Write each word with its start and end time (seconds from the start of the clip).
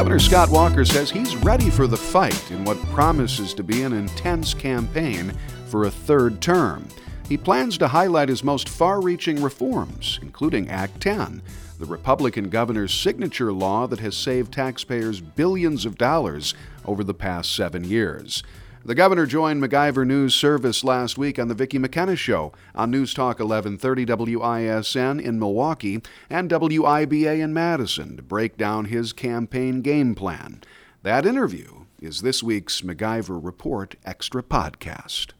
Governor 0.00 0.18
Scott 0.18 0.48
Walker 0.48 0.82
says 0.86 1.10
he's 1.10 1.36
ready 1.36 1.68
for 1.68 1.86
the 1.86 1.94
fight 1.94 2.50
in 2.50 2.64
what 2.64 2.82
promises 2.86 3.52
to 3.52 3.62
be 3.62 3.82
an 3.82 3.92
intense 3.92 4.54
campaign 4.54 5.30
for 5.66 5.84
a 5.84 5.90
third 5.90 6.40
term. 6.40 6.88
He 7.28 7.36
plans 7.36 7.76
to 7.76 7.88
highlight 7.88 8.30
his 8.30 8.42
most 8.42 8.66
far 8.66 9.02
reaching 9.02 9.42
reforms, 9.42 10.18
including 10.22 10.70
Act 10.70 11.02
10, 11.02 11.42
the 11.78 11.84
Republican 11.84 12.48
governor's 12.48 12.94
signature 12.94 13.52
law 13.52 13.86
that 13.88 13.98
has 14.00 14.16
saved 14.16 14.54
taxpayers 14.54 15.20
billions 15.20 15.84
of 15.84 15.98
dollars 15.98 16.54
over 16.86 17.04
the 17.04 17.12
past 17.12 17.54
seven 17.54 17.84
years. 17.84 18.42
The 18.82 18.94
governor 18.94 19.26
joined 19.26 19.62
MacIver 19.62 20.06
News 20.06 20.34
Service 20.34 20.82
last 20.82 21.18
week 21.18 21.38
on 21.38 21.48
the 21.48 21.54
Vicki 21.54 21.78
McKenna 21.78 22.16
Show 22.16 22.52
on 22.74 22.90
News 22.90 23.12
Talk 23.12 23.38
1130 23.38 24.06
WISN 24.06 25.20
in 25.20 25.38
Milwaukee 25.38 26.00
and 26.30 26.48
WIBA 26.48 27.40
in 27.40 27.52
Madison 27.52 28.16
to 28.16 28.22
break 28.22 28.56
down 28.56 28.86
his 28.86 29.12
campaign 29.12 29.82
game 29.82 30.14
plan. 30.14 30.62
That 31.02 31.26
interview 31.26 31.84
is 32.00 32.22
this 32.22 32.42
week's 32.42 32.80
MacIver 32.80 33.38
Report 33.44 33.96
Extra 34.06 34.42
podcast. 34.42 35.32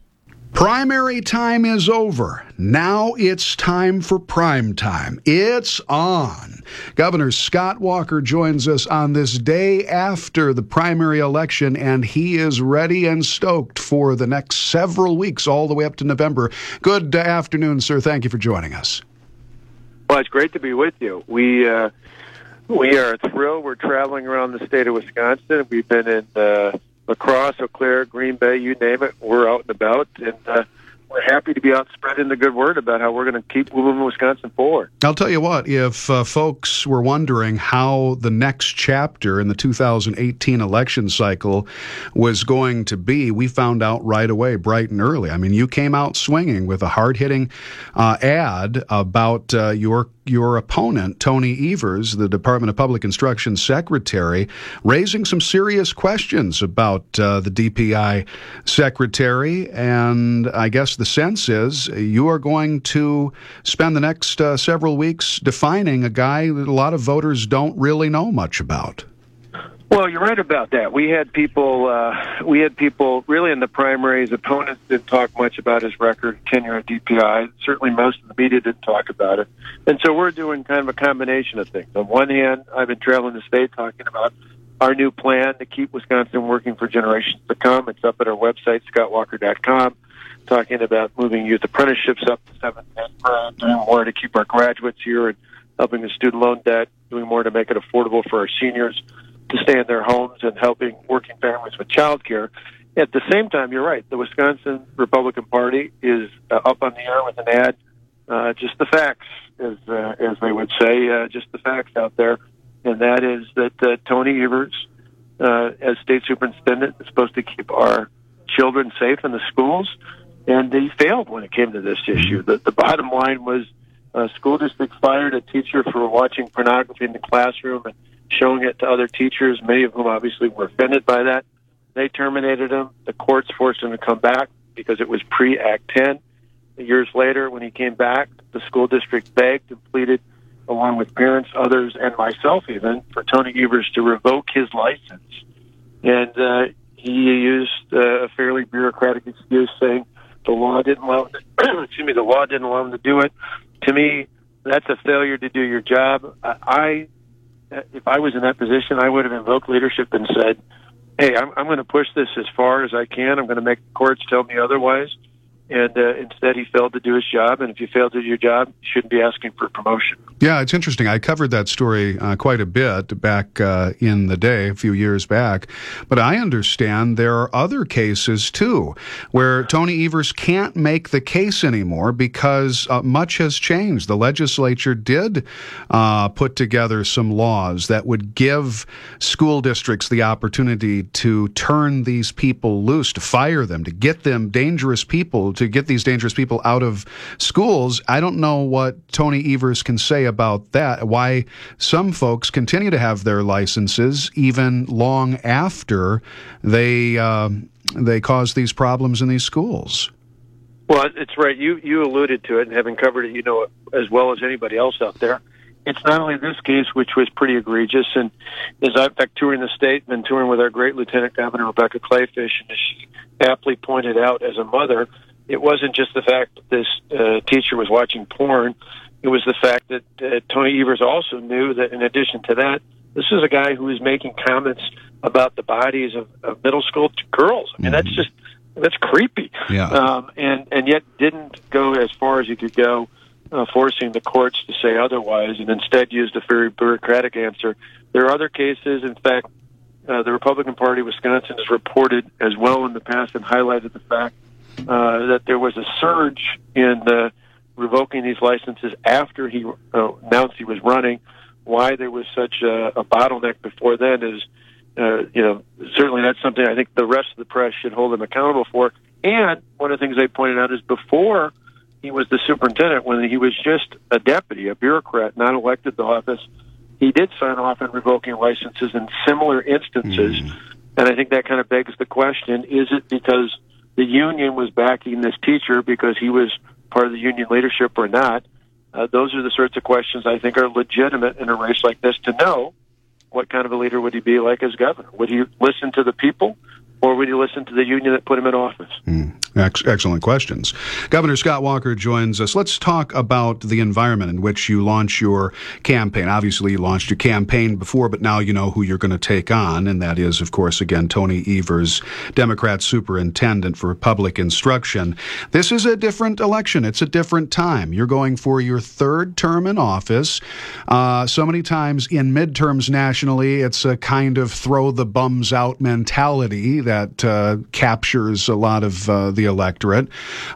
Primary 0.53 1.21
time 1.21 1.65
is 1.65 1.89
over. 1.89 2.45
Now 2.59 3.15
it's 3.15 3.55
time 3.57 4.01
for 4.01 4.19
prime 4.19 4.75
time. 4.75 5.21
It's 5.25 5.81
on. 5.89 6.63
Governor 6.97 7.31
Scott 7.31 7.81
Walker 7.81 8.21
joins 8.21 8.67
us 8.67 8.87
on 8.87 9.13
this 9.13 9.39
day 9.39 9.87
after 9.87 10.53
the 10.53 10.63
primary 10.63 11.21
election, 11.21 11.77
and 11.77 12.05
he 12.05 12.37
is 12.37 12.61
ready 12.61 13.07
and 13.07 13.25
stoked 13.25 13.79
for 13.79 14.17
the 14.17 14.27
next 14.27 14.57
several 14.57 15.17
weeks, 15.17 15.47
all 15.47 15.69
the 15.69 15.75
way 15.75 15.85
up 15.85 15.97
to 15.97 16.05
November. 16.05 16.51
Good 16.83 17.15
afternoon, 17.15 17.81
sir. 17.81 18.01
Thank 18.01 18.25
you 18.25 18.31
for 18.31 18.39
joining 18.39 18.75
us. 18.75 19.03
Well, 20.11 20.19
it's 20.19 20.29
great 20.29 20.53
to 20.55 20.61
be 20.61 20.75
with 20.75 20.95
you. 21.01 21.23
We 21.29 21.69
uh, 21.69 21.91
we 22.67 22.99
are 22.99 23.17
thrilled. 23.17 23.65
We're 23.65 23.77
traveling 23.77 24.27
around 24.27 24.53
the 24.53 24.67
state 24.67 24.89
of 24.89 24.95
Wisconsin. 24.95 25.67
We've 25.71 25.89
been 25.89 26.09
in. 26.09 26.27
Uh, 26.35 26.79
La 27.11 27.17
Crosse, 27.17 27.61
Eau 27.61 27.67
Claire, 27.67 28.05
Green 28.05 28.37
Bay, 28.37 28.59
you 28.59 28.77
name 28.77 29.03
it, 29.03 29.17
we're 29.21 29.51
out 29.51 29.63
and 29.63 29.71
about, 29.71 30.07
and 30.19 30.37
uh, 30.47 30.63
we're 31.11 31.23
happy 31.23 31.53
to 31.53 31.61
be 31.61 31.73
out 31.73 31.89
spreading 31.93 32.29
the 32.29 32.37
good 32.37 32.55
word 32.55 32.79
about 32.79 33.01
how 33.01 33.11
we're 33.11 33.29
going 33.29 33.43
to 33.43 33.49
keep 33.53 33.75
moving 33.75 34.05
Wisconsin 34.05 34.51
forward. 34.51 34.91
I'll 35.03 35.15
tell 35.15 35.29
you 35.29 35.41
what, 35.41 35.67
if 35.67 36.09
uh, 36.09 36.23
folks 36.23 36.87
were 36.87 37.03
wondering 37.03 37.57
how 37.57 38.17
the 38.21 38.31
next 38.31 38.77
chapter 38.77 39.41
in 39.41 39.49
the 39.49 39.55
2018 39.55 40.61
election 40.61 41.09
cycle 41.09 41.67
was 42.15 42.45
going 42.45 42.85
to 42.87 42.97
be, 42.97 43.33
we 43.33 43.49
found 43.49 43.83
out 43.83 44.05
right 44.05 44.31
away, 44.31 44.55
bright 44.55 44.91
and 44.91 45.01
early. 45.01 45.31
I 45.31 45.37
mean, 45.37 45.53
you 45.53 45.67
came 45.67 45.95
out 45.95 46.17
swinging 46.17 46.67
with 46.67 46.83
a 46.83 46.89
hard 46.89 47.17
hitting 47.17 47.51
uh, 47.95 48.17
ad 48.23 48.85
about 48.89 49.53
uh, 49.53 49.71
your 49.71 50.09
your 50.31 50.57
opponent, 50.57 51.19
Tony 51.19 51.73
Evers, 51.73 52.17
the 52.17 52.29
Department 52.29 52.71
of 52.71 52.77
Public 52.77 53.05
Instruction 53.05 53.57
secretary, 53.57 54.49
raising 54.85 55.25
some 55.25 55.41
serious 55.41 55.93
questions 55.93 56.63
about 56.63 57.19
uh, 57.19 57.41
the 57.41 57.51
DPI 57.51 58.27
secretary. 58.65 59.69
And 59.71 60.49
I 60.51 60.69
guess 60.69 60.97
the 61.01 61.07
sense 61.07 61.49
is 61.49 61.89
you 61.89 62.29
are 62.29 62.39
going 62.39 62.83
to 62.83 63.33
spend 63.65 63.97
the 63.97 64.01
next 64.01 64.39
uh, 64.39 64.55
several 64.55 64.99
weeks 64.99 65.41
defining 65.41 66.05
a 66.05 66.11
guy 66.11 66.49
that 66.51 66.69
a 66.69 66.73
lot 66.73 66.93
of 66.93 67.01
voters 67.01 67.47
don't 67.47 67.75
really 67.79 68.11
know 68.11 68.31
much 68.31 68.61
about. 68.61 69.05
Well, 69.91 70.11
you're 70.11 70.21
right 70.21 70.39
about 70.39 70.73
that. 70.73 70.93
We 70.93 71.09
had 71.09 71.33
people, 71.33 71.89
uh, 71.89 72.45
we 72.45 72.61
had 72.61 72.77
people 72.77 73.25
really 73.27 73.51
in 73.51 73.61
the 73.61 73.67
primaries. 73.67 74.31
Opponents 74.31 74.83
didn't 74.91 75.07
talk 75.07 75.37
much 75.39 75.59
about 75.59 75.81
his 75.81 75.99
record, 75.99 76.39
tenure 76.47 76.77
at 76.77 76.87
DPI. 76.87 77.51
Certainly, 77.65 77.95
most 77.95 78.21
of 78.21 78.29
the 78.29 78.35
media 78.37 78.61
didn't 78.61 78.83
talk 78.83 79.09
about 79.09 79.39
it. 79.39 79.49
And 79.87 79.99
so 80.05 80.13
we're 80.13 80.33
doing 80.33 80.65
kind 80.65 80.81
of 80.81 80.89
a 80.89 80.93
combination 80.93 81.59
of 81.59 81.71
things. 81.71 81.89
On 81.97 82.07
one 82.07 82.29
hand, 82.29 82.65
I've 82.77 82.89
been 82.89 83.01
traveling 83.01 83.33
the 83.33 83.43
state 83.49 83.73
talking 83.73 84.07
about 84.07 84.35
our 84.81 84.95
new 84.95 85.11
plan 85.11 85.57
to 85.59 85.67
keep 85.67 85.95
Wisconsin 85.95 86.47
working 86.47 86.77
for 86.77 86.87
generations 86.87 87.41
to 87.49 87.55
come. 87.55 87.89
It's 87.89 88.05
up 88.05 88.21
at 88.21 88.29
our 88.29 88.37
website, 88.37 88.83
scottwalker.com, 88.95 89.97
talking 90.51 90.83
about 90.83 91.13
moving 91.17 91.47
youth 91.47 91.63
apprenticeships 91.63 92.23
up 92.29 92.45
to 92.47 92.53
seventh 92.61 92.87
grade, 92.95 93.57
doing 93.57 93.77
more 93.87 94.05
to 94.05 94.13
keep 94.13 94.35
our 94.37 94.45
graduates 94.45 94.99
here 95.03 95.29
and 95.29 95.39
helping 95.79 96.03
the 96.03 96.09
student 96.11 96.43
loan 96.43 96.61
debt, 96.65 96.89
doing 97.09 97.25
more 97.25 97.43
to 97.43 97.51
make 97.53 97.71
it 97.71 97.77
affordable 97.77 98.29
for 98.29 98.41
our 98.41 98.49
seniors 98.61 99.01
to 99.49 99.57
stay 99.63 99.79
in 99.79 99.87
their 99.87 100.03
homes 100.03 100.41
and 100.43 100.59
helping 100.59 100.97
working 101.09 101.37
families 101.41 101.79
with 101.79 101.89
child 101.89 102.25
care. 102.25 102.51
At 102.97 103.13
the 103.13 103.23
same 103.31 103.49
time, 103.49 103.71
you're 103.73 103.85
right. 103.85 104.05
The 104.11 104.17
Wisconsin 104.17 104.85
Republican 104.97 105.45
Party 105.45 105.93
is 106.03 106.29
uh, 106.51 106.57
up 106.57 106.83
on 106.83 106.95
the 106.95 107.01
air 107.01 107.23
with 107.25 107.39
an 107.39 107.49
ad, 107.49 107.77
uh, 108.29 108.53
just 108.55 108.77
the 108.79 108.87
facts, 108.87 109.27
as 109.61 109.77
uh, 109.89 110.15
as 110.19 110.37
they 110.41 110.51
would 110.51 110.71
say, 110.81 111.09
uh, 111.09 111.29
just 111.29 111.51
the 111.53 111.59
facts 111.59 111.93
out 111.97 112.17
there, 112.17 112.39
and 112.85 113.01
that 113.01 113.23
is 113.23 113.47
that 113.55 113.83
uh, 113.83 113.97
Tony 114.09 114.43
Evers, 114.43 114.75
uh, 115.39 115.71
as 115.81 115.97
state 116.03 116.23
superintendent, 116.27 116.97
is 116.99 117.07
supposed 117.07 117.35
to 117.37 117.43
keep 117.43 117.71
our 117.71 118.11
children 118.49 118.91
safe 118.99 119.21
in 119.25 119.31
the 119.31 119.41
schools, 119.49 119.89
and 120.47 120.73
he 120.73 120.91
failed 120.99 121.29
when 121.29 121.45
it 121.45 121.53
came 121.53 121.73
to 121.73 121.81
this 121.81 121.99
issue. 122.07 122.43
The, 122.43 122.59
the 122.59 122.73
bottom 122.73 123.11
line 123.11 123.45
was, 123.45 123.67
a 124.13 124.29
school 124.35 124.59
district 124.59 124.95
fired 125.01 125.35
a 125.35 125.41
teacher 125.41 125.85
for 125.85 126.09
watching 126.09 126.49
pornography 126.49 127.05
in 127.05 127.13
the 127.13 127.21
classroom 127.21 127.83
and 127.85 127.95
showing 128.29 128.65
it 128.65 128.79
to 128.81 128.87
other 128.87 129.07
teachers, 129.07 129.61
many 129.63 129.85
of 129.85 129.93
whom 129.93 130.07
obviously 130.07 130.49
were 130.49 130.65
offended 130.65 131.07
by 131.07 131.25
that. 131.25 131.45
They 131.95 132.09
terminated 132.09 132.73
him. 132.73 132.91
The 133.05 133.13
courts 133.13 133.49
forced 133.57 133.83
him 133.83 133.91
to 133.93 133.99
come 133.99 134.19
back 134.19 134.49
because 134.75 135.01
it 135.01 135.09
was 135.09 135.23
pre 135.31 135.59
Act 135.59 135.91
10. 135.97 136.19
Years 136.79 137.09
later, 137.15 137.51
when 137.51 137.63
he 137.63 137.71
came 137.71 137.95
back, 137.95 138.31
the 138.53 138.61
school 138.67 138.87
district 138.87 139.35
begged 139.35 139.71
and 139.71 139.85
pleaded, 139.93 140.21
along 140.67 140.97
with 140.97 141.15
parents, 141.15 141.51
others, 141.55 141.97
and 142.01 142.17
myself 142.17 142.65
even, 142.69 143.03
for 143.13 143.23
Tony 143.23 143.53
Evers 143.63 143.91
to 143.95 144.03
revoke 144.03 144.49
his 144.53 144.73
license. 144.73 145.45
And 146.03 146.39
uh, 146.39 146.73
he 146.97 147.13
used 147.13 147.93
uh, 147.93 148.25
a 148.25 148.29
fairly 148.31 148.65
bureaucratic 148.65 149.27
excuse 149.27 149.71
saying 149.79 150.07
the 150.47 150.53
law 150.53 150.83
didn't 150.83 151.05
allow 151.05 151.27
him 151.27 151.33
to, 151.33 151.83
excuse 151.85 152.07
me, 152.07 152.13
the 152.13 152.23
law 152.23 152.47
didn't 152.47 152.65
allow 152.65 152.85
him 152.85 152.93
to 152.93 152.99
do 152.99 153.21
it. 153.21 153.33
To 153.85 153.93
me, 153.93 154.27
that's 154.65 154.87
a 154.89 154.97
failure 155.05 155.39
to 155.39 155.49
do 155.49 155.61
your 155.61 155.81
job. 155.81 156.37
I 156.43 157.09
if 157.71 158.07
I 158.07 158.19
was 158.19 158.35
in 158.35 158.41
that 158.43 158.59
position, 158.59 158.99
I 159.01 159.09
would 159.09 159.25
have 159.25 159.33
invoked 159.33 159.69
leadership 159.69 160.09
and 160.13 160.29
said, 160.35 160.61
"Hey, 161.19 161.37
I'm, 161.37 161.53
I'm 161.57 161.67
going 161.67 161.79
to 161.79 161.85
push 161.85 162.07
this 162.15 162.29
as 162.37 162.47
far 162.57 162.85
as 162.85 162.93
I 162.93 163.07
can. 163.07 163.39
I'm 163.39 163.47
going 163.47 163.57
to 163.57 163.63
make 163.63 163.79
the 163.79 163.93
courts 163.95 164.23
tell 164.29 164.43
me 164.43 164.59
otherwise." 164.59 165.09
And 165.71 165.97
uh, 165.97 166.15
instead 166.17 166.57
he 166.57 166.65
failed 166.65 166.93
to 166.95 167.01
do 167.01 167.15
his 167.15 167.25
job. 167.31 167.61
And 167.61 167.71
if 167.71 167.81
you 167.81 167.87
fail 167.87 168.11
to 168.11 168.21
do 168.21 168.27
your 168.27 168.37
job, 168.37 168.69
you 168.83 168.89
shouldn't 168.93 169.11
be 169.11 169.21
asking 169.21 169.53
for 169.53 169.69
promotion. 169.69 170.19
Yeah, 170.41 170.61
it's 170.61 170.75
interesting. 170.75 171.07
I 171.07 171.19
covered 171.19 171.51
that 171.53 171.69
story 171.69 172.19
uh, 172.19 172.37
quite 172.37 172.61
a 172.61 172.67
bit 172.67 173.21
back 173.21 173.61
uh, 173.61 173.93
in 173.99 174.27
the 174.27 174.37
day, 174.37 174.69
a 174.69 174.75
few 174.75 174.93
years 174.93 175.27
back. 175.27 175.69
But 176.09 176.19
I 176.19 176.39
understand 176.39 177.17
there 177.17 177.37
are 177.39 177.55
other 177.55 177.85
cases 177.85 178.51
too 178.51 178.95
where 179.31 179.65
Tony 179.65 180.05
Evers 180.05 180.33
can't 180.33 180.75
make 180.75 181.11
the 181.11 181.21
case 181.21 181.63
anymore 181.63 182.13
because 182.13 182.87
uh, 182.91 183.03
much 183.03 183.39
has 183.39 183.57
changed. 183.57 184.09
The 184.09 184.17
legislature 184.17 184.95
did 184.95 185.47
uh, 185.91 186.31
put 186.31 186.57
together 186.57 187.05
some 187.05 187.31
laws 187.31 187.89
that 187.89 188.07
would 188.07 188.35
give 188.35 188.87
school 189.19 189.61
districts 189.61 190.09
the 190.09 190.23
opportunity 190.23 191.03
to 191.05 191.49
turn 191.49 192.05
these 192.05 192.33
people 192.33 192.83
loose, 192.83 193.13
to 193.13 193.21
fire 193.21 193.67
them, 193.67 193.85
to 193.85 193.91
get 193.91 194.23
them 194.23 194.49
dangerous 194.49 195.05
people 195.05 195.53
to 195.61 195.69
get 195.69 195.87
these 195.87 196.03
dangerous 196.03 196.33
people 196.33 196.63
out 196.65 196.83
of 196.83 197.05
schools. 197.37 198.01
I 198.09 198.19
don't 198.19 198.39
know 198.39 198.63
what 198.63 199.07
Tony 199.09 199.55
Evers 199.55 199.83
can 199.83 199.99
say 199.99 200.25
about 200.25 200.73
that. 200.73 201.07
Why 201.07 201.45
some 201.77 202.13
folks 202.13 202.49
continue 202.49 202.89
to 202.91 202.99
have 202.99 203.25
their 203.25 203.43
licenses 203.43 204.31
even 204.35 204.87
long 204.87 205.35
after 205.45 206.23
they 206.65 207.19
uh, 207.19 207.51
they 207.95 208.23
cause 208.23 208.55
these 208.55 208.73
problems 208.73 209.21
in 209.21 209.29
these 209.29 209.45
schools. 209.45 210.11
Well, 210.89 211.07
it's 211.15 211.37
right. 211.37 211.57
You 211.57 211.79
you 211.85 212.03
alluded 212.03 212.43
to 212.45 212.61
it, 212.61 212.69
and 212.69 212.77
having 212.77 212.97
covered 212.97 213.27
it, 213.27 213.33
you 213.33 213.43
know 213.43 213.67
as 213.93 214.09
well 214.11 214.33
as 214.33 214.43
anybody 214.43 214.79
else 214.79 214.97
out 215.03 215.21
there. 215.21 215.43
It's 215.87 216.03
not 216.05 216.21
only 216.21 216.37
this 216.37 216.61
case, 216.61 216.87
which 216.95 217.11
was 217.17 217.29
pretty 217.31 217.57
egregious, 217.57 218.07
and 218.15 218.31
as 218.83 218.91
I've 218.97 219.15
been 219.15 219.29
touring 219.37 219.61
the 219.61 219.69
state 219.69 220.05
and 220.09 220.25
touring 220.25 220.49
with 220.49 220.61
our 220.61 220.71
great 220.71 220.95
Lieutenant 220.95 221.35
Governor 221.35 221.67
Rebecca 221.67 222.01
Kleefisch, 222.01 222.61
and 222.61 222.71
as 222.71 222.79
she 222.79 223.09
aptly 223.41 223.77
pointed 223.77 224.19
out, 224.19 224.43
as 224.43 224.57
a 224.59 224.65
mother, 224.65 225.09
it 225.51 225.61
wasn't 225.61 225.97
just 225.97 226.15
the 226.15 226.23
fact 226.23 226.55
that 226.55 226.71
this 226.71 226.87
uh, 227.11 227.41
teacher 227.41 227.77
was 227.77 227.91
watching 227.91 228.25
porn. 228.25 228.77
It 229.21 229.29
was 229.29 229.43
the 229.45 229.55
fact 229.61 229.89
that 229.89 230.05
uh, 230.23 230.41
Tony 230.49 230.81
Evers 230.81 231.03
also 231.03 231.41
knew 231.41 231.75
that 231.75 231.93
in 231.93 232.03
addition 232.03 232.41
to 232.45 232.55
that, 232.55 232.81
this 233.15 233.25
is 233.33 233.43
a 233.43 233.49
guy 233.49 233.75
who 233.75 233.87
was 233.87 234.01
making 234.01 234.35
comments 234.47 234.83
about 235.25 235.57
the 235.57 235.65
bodies 235.65 236.15
of, 236.15 236.29
of 236.45 236.63
middle 236.63 236.83
school 236.83 237.11
girls. 237.33 237.75
I 237.77 237.83
mean, 237.83 237.93
mm-hmm. 237.93 238.07
that's 238.07 238.15
just 238.15 238.31
that's 238.77 238.97
creepy. 238.97 239.51
Yeah. 239.69 239.89
Um, 239.89 240.31
and 240.37 240.69
and 240.71 240.87
yet 240.87 241.03
didn't 241.19 241.69
go 241.69 241.95
as 241.95 242.13
far 242.13 242.41
as 242.41 242.47
he 242.47 242.55
could 242.55 242.75
go, 242.75 243.09
uh, 243.51 243.67
forcing 243.75 244.13
the 244.13 244.21
courts 244.21 244.63
to 244.69 244.73
say 244.81 244.97
otherwise, 244.97 245.59
and 245.59 245.69
instead 245.69 246.13
used 246.13 246.37
a 246.37 246.43
very 246.49 246.71
bureaucratic 246.71 247.37
answer. 247.37 247.77
There 248.13 248.27
are 248.27 248.31
other 248.31 248.49
cases. 248.49 249.03
In 249.03 249.17
fact, 249.17 249.49
uh, 250.09 250.23
the 250.23 250.31
Republican 250.31 250.77
Party, 250.77 251.03
Wisconsin, 251.03 251.57
has 251.59 251.69
reported 251.71 252.31
as 252.41 252.57
well 252.57 252.87
in 252.87 252.93
the 252.93 253.01
past 253.01 253.35
and 253.35 253.45
highlighted 253.45 253.93
the 253.93 253.99
fact 253.99 254.37
uh, 254.79 255.27
that 255.27 255.43
there 255.47 255.59
was 255.59 255.77
a 255.77 255.85
surge 256.01 256.59
in 256.75 257.03
the 257.05 257.33
revoking 257.77 258.23
these 258.23 258.41
licenses 258.41 258.93
after 259.05 259.49
he 259.49 259.65
uh, 259.95 260.13
announced 260.23 260.57
he 260.57 260.65
was 260.65 260.79
running, 260.83 261.21
why 261.65 261.97
there 261.97 262.11
was 262.11 262.27
such 262.35 262.57
a, 262.63 262.99
a 262.99 263.05
bottleneck 263.05 263.63
before 263.63 263.97
then 263.97 264.23
is, 264.23 264.43
uh, 264.99 265.19
you 265.35 265.43
know, 265.43 265.63
certainly 265.97 266.23
that's 266.23 266.41
something 266.43 266.67
I 266.67 266.75
think 266.75 266.95
the 266.95 267.07
rest 267.07 267.29
of 267.33 267.39
the 267.39 267.45
press 267.45 267.73
should 267.81 267.93
hold 267.93 268.13
him 268.13 268.23
accountable 268.23 268.67
for. 268.71 268.93
And 269.23 269.63
one 269.77 269.93
of 269.93 269.99
the 269.99 270.07
things 270.07 270.17
they 270.17 270.29
pointed 270.29 270.59
out 270.59 270.73
is 270.73 270.81
before 270.83 271.53
he 272.03 272.11
was 272.11 272.29
the 272.29 272.39
superintendent, 272.47 273.05
when 273.05 273.29
he 273.29 273.37
was 273.37 273.55
just 273.63 273.95
a 274.11 274.19
deputy, 274.19 274.69
a 274.69 274.75
bureaucrat, 274.75 275.37
not 275.37 275.55
elected 275.55 275.97
to 275.97 276.03
office, 276.03 276.41
he 276.99 277.13
did 277.13 277.31
sign 277.39 277.59
off 277.59 277.81
on 277.81 277.91
revoking 277.93 278.37
licenses 278.37 278.91
in 278.95 279.09
similar 279.27 279.61
instances. 279.63 280.41
Mm. 280.41 280.57
And 280.97 281.09
I 281.09 281.15
think 281.15 281.31
that 281.31 281.47
kind 281.47 281.61
of 281.61 281.69
begs 281.69 281.93
the 281.99 282.07
question 282.07 282.65
is 282.65 282.89
it 282.91 283.09
because 283.09 283.57
the 284.01 284.07
union 284.07 284.55
was 284.55 284.71
backing 284.71 285.21
this 285.21 285.35
teacher 285.45 285.83
because 285.83 286.17
he 286.19 286.31
was 286.31 286.51
part 286.91 287.05
of 287.05 287.13
the 287.13 287.19
union 287.19 287.47
leadership 287.51 287.99
or 287.99 288.09
not? 288.09 288.47
Uh, 288.95 289.07
those 289.13 289.35
are 289.35 289.43
the 289.43 289.51
sorts 289.55 289.77
of 289.77 289.83
questions 289.83 290.25
I 290.27 290.39
think 290.39 290.57
are 290.57 290.71
legitimate 290.71 291.37
in 291.37 291.51
a 291.51 291.55
race 291.55 291.85
like 291.85 292.01
this 292.01 292.17
to 292.25 292.33
know 292.33 292.73
what 293.29 293.51
kind 293.51 293.67
of 293.67 293.73
a 293.73 293.77
leader 293.77 294.01
would 294.01 294.15
he 294.15 294.21
be 294.21 294.41
like 294.41 294.63
as 294.63 294.75
governor? 294.75 295.11
Would 295.13 295.29
he 295.29 295.43
listen 295.61 295.93
to 295.97 296.03
the 296.03 296.15
people 296.15 296.57
or 297.03 297.15
would 297.15 297.29
he 297.29 297.35
listen 297.35 297.67
to 297.67 297.75
the 297.75 297.85
union 297.85 298.15
that 298.15 298.25
put 298.25 298.39
him 298.39 298.47
in 298.47 298.55
office? 298.55 298.91
Mm. 299.07 299.35
Ex- 299.57 299.85
excellent 299.85 300.23
questions. 300.23 300.73
Governor 301.11 301.35
Scott 301.35 301.63
Walker 301.63 301.97
joins 301.97 302.41
us. 302.41 302.55
Let's 302.55 302.79
talk 302.79 303.13
about 303.15 303.61
the 303.61 303.81
environment 303.81 304.31
in 304.31 304.41
which 304.41 304.69
you 304.69 304.85
launch 304.85 305.21
your 305.21 305.53
campaign. 305.83 306.29
Obviously, 306.29 306.73
you 306.73 306.79
launched 306.79 307.11
your 307.11 307.17
campaign 307.17 307.75
before, 307.75 308.09
but 308.09 308.21
now 308.21 308.39
you 308.39 308.53
know 308.53 308.71
who 308.71 308.83
you're 308.83 308.99
going 308.99 309.11
to 309.11 309.19
take 309.19 309.51
on, 309.51 309.89
and 309.89 310.01
that 310.01 310.19
is, 310.19 310.41
of 310.41 310.53
course, 310.53 310.81
again, 310.81 311.09
Tony 311.09 311.43
Evers, 311.49 312.01
Democrat 312.35 312.81
Superintendent 312.81 313.77
for 313.77 313.93
Public 313.95 314.39
Instruction. 314.39 315.17
This 315.51 315.73
is 315.73 315.85
a 315.85 315.97
different 315.97 316.39
election. 316.39 316.85
It's 316.85 317.03
a 317.03 317.07
different 317.07 317.51
time. 317.51 317.93
You're 317.93 318.07
going 318.07 318.37
for 318.37 318.61
your 318.61 318.81
third 318.81 319.37
term 319.37 319.67
in 319.67 319.79
office. 319.79 320.41
Uh, 320.87 321.27
so 321.27 321.45
many 321.45 321.63
times 321.63 322.07
in 322.11 322.33
midterms 322.33 322.89
nationally, 322.89 323.63
it's 323.63 323.85
a 323.85 323.97
kind 323.97 324.39
of 324.39 324.53
throw 324.53 324.93
the 324.93 325.07
bums 325.07 325.53
out 325.53 325.81
mentality 325.81 326.81
that 326.81 327.25
uh, 327.25 327.57
captures 327.73 328.49
a 328.49 328.55
lot 328.55 328.85
of 328.85 329.11
uh, 329.11 329.31
the 329.31 329.47
electorate. 329.51 330.09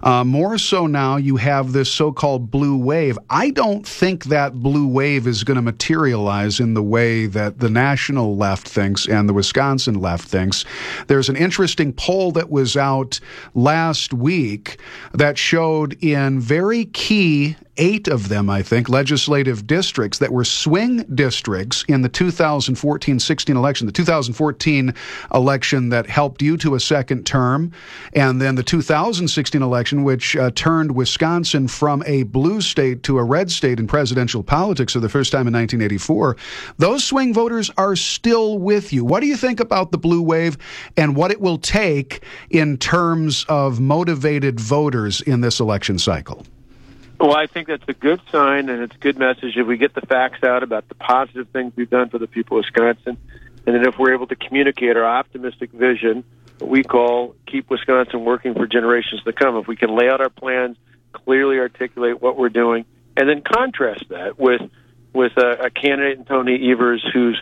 Uh, 0.03 0.25
more 0.25 0.57
so 0.57 0.87
now, 0.87 1.17
you 1.17 1.37
have 1.37 1.73
this 1.73 1.91
so 1.91 2.11
called 2.11 2.51
blue 2.51 2.77
wave. 2.77 3.19
I 3.29 3.51
don't 3.51 3.87
think 3.87 4.25
that 4.27 4.55
blue 4.55 4.87
wave 4.87 5.27
is 5.27 5.45
going 5.45 5.57
to 5.57 5.63
materialize 5.63 6.61
in 6.61 6.73
the 6.73 6.83
way 6.83 7.27
that 7.27 7.59
the 7.59 7.69
national 7.69 8.37
left 8.37 8.67
thinks 8.67 9.07
and 9.07 9.29
the 9.29 9.35
Wisconsin 9.35 10.01
left 10.01 10.27
thinks. 10.27 10.65
There's 11.09 11.29
an 11.29 11.37
interesting 11.37 11.93
poll 11.93 12.33
that 12.33 12.49
was 12.49 12.77
out 12.77 13.21
last 13.55 14.15
week 14.15 14.79
that 15.13 15.37
showed 15.37 16.03
in 16.03 16.41
very 16.41 16.87
key 16.87 17.57
eight 17.77 18.09
of 18.09 18.29
them, 18.29 18.49
I 18.49 18.63
think, 18.63 18.89
legislative 18.89 19.67
districts 19.67 20.19
that 20.19 20.33
were 20.33 20.45
swing 20.45 20.99
districts 21.15 21.85
in 21.89 22.03
the 22.03 22.09
2014 22.09 23.21
16 23.21 23.57
election. 23.57 23.87
The 23.87 23.93
2014 23.93 24.95
election 25.33 25.89
that 25.89 26.07
helped 26.07 26.43
you 26.43 26.57
to 26.59 26.75
a 26.75 26.81
second 26.81 27.25
term, 27.25 27.73
and 28.13 28.41
then 28.41 28.55
the 28.55 28.63
2016 28.63 29.63
election, 29.63 30.05
which 30.05 30.37
uh, 30.37 30.51
turned 30.55 30.95
Wisconsin 30.95 31.69
from 31.69 32.03
a 32.07 32.25
blue 32.25 32.61
state 32.61 33.03
to 33.05 33.19
a 33.19 33.25
red 33.25 33.51
state 33.51 33.79
in 33.79 33.87
presidential 33.87 34.43
politics 34.43 34.93
for 34.93 35.01
the 35.01 35.09
first 35.09 35.33
time 35.33 35.47
in 35.47 35.55
1984. 35.55 36.37
Those 36.79 37.05
swing 37.05 37.35
voters 37.35 37.71
are 37.77 37.97
still 37.97 38.59
with 38.59 38.93
you. 38.93 39.05
What 39.05 39.21
do 39.21 39.27
you 39.27 39.37
think 39.37 39.61
about 39.61 39.91
the 39.91 39.99
blue 39.99 40.23
wave 40.23 40.57
and 40.97 41.17
what 41.17 41.31
it 41.31 41.41
will 41.41 41.59
take 41.59 42.23
in 42.51 42.77
terms 42.77 43.45
of 43.49 43.81
motivated 43.81 44.61
voters 44.61 45.21
in 45.21 45.41
this 45.41 45.61
election 45.61 45.99
cycle? 45.99 46.45
Well, 47.25 47.35
I 47.35 47.47
think 47.47 47.69
that's 47.69 47.89
a 47.89 47.95
good 47.95 48.21
sign, 48.31 48.69
and 48.69 48.83
it's 48.83 48.95
a 48.95 48.99
good 48.99 49.17
message 49.17 49.57
if 49.57 49.67
we 49.67 49.79
get 49.79 49.95
the 49.95 50.03
facts 50.03 50.45
out 50.45 50.63
about 50.63 50.91
the 50.91 50.95
positive 50.95 51.49
things 51.49 51.73
we've 51.75 51.89
done 51.89 52.11
for 52.11 52.19
the 52.19 52.27
people 52.27 52.59
of 52.59 52.67
Wisconsin, 52.67 53.17
and 53.67 53.75
then 53.75 53.89
if 53.89 53.99
we're 53.99 54.13
able 54.13 54.27
to 54.27 54.37
communicate 54.37 54.95
our 54.99 55.07
optimistic 55.07 55.73
vision, 55.73 56.23
what 56.59 56.69
we 56.69 56.83
call 56.83 57.35
keep 57.47 57.71
Wisconsin 57.71 58.27
working 58.27 58.53
for 58.53 58.67
generations 58.67 59.23
to 59.23 59.33
come. 59.33 59.57
If 59.57 59.67
we 59.67 59.75
can 59.75 59.97
lay 59.97 60.11
out 60.11 60.21
our 60.21 60.29
plans, 60.29 60.77
clearly 61.15 61.61
articulate 61.61 62.21
what 62.21 62.37
we're 62.37 62.51
doing, 62.51 62.85
and 63.17 63.27
then 63.27 63.41
contrast 63.41 64.05
that 64.11 64.39
with 64.39 64.61
with 65.15 65.33
a, 65.39 65.69
a 65.69 65.71
candidate 65.71 66.19
in 66.19 66.27
Tony 66.27 66.71
Evers 66.71 67.03
who's 67.11 67.41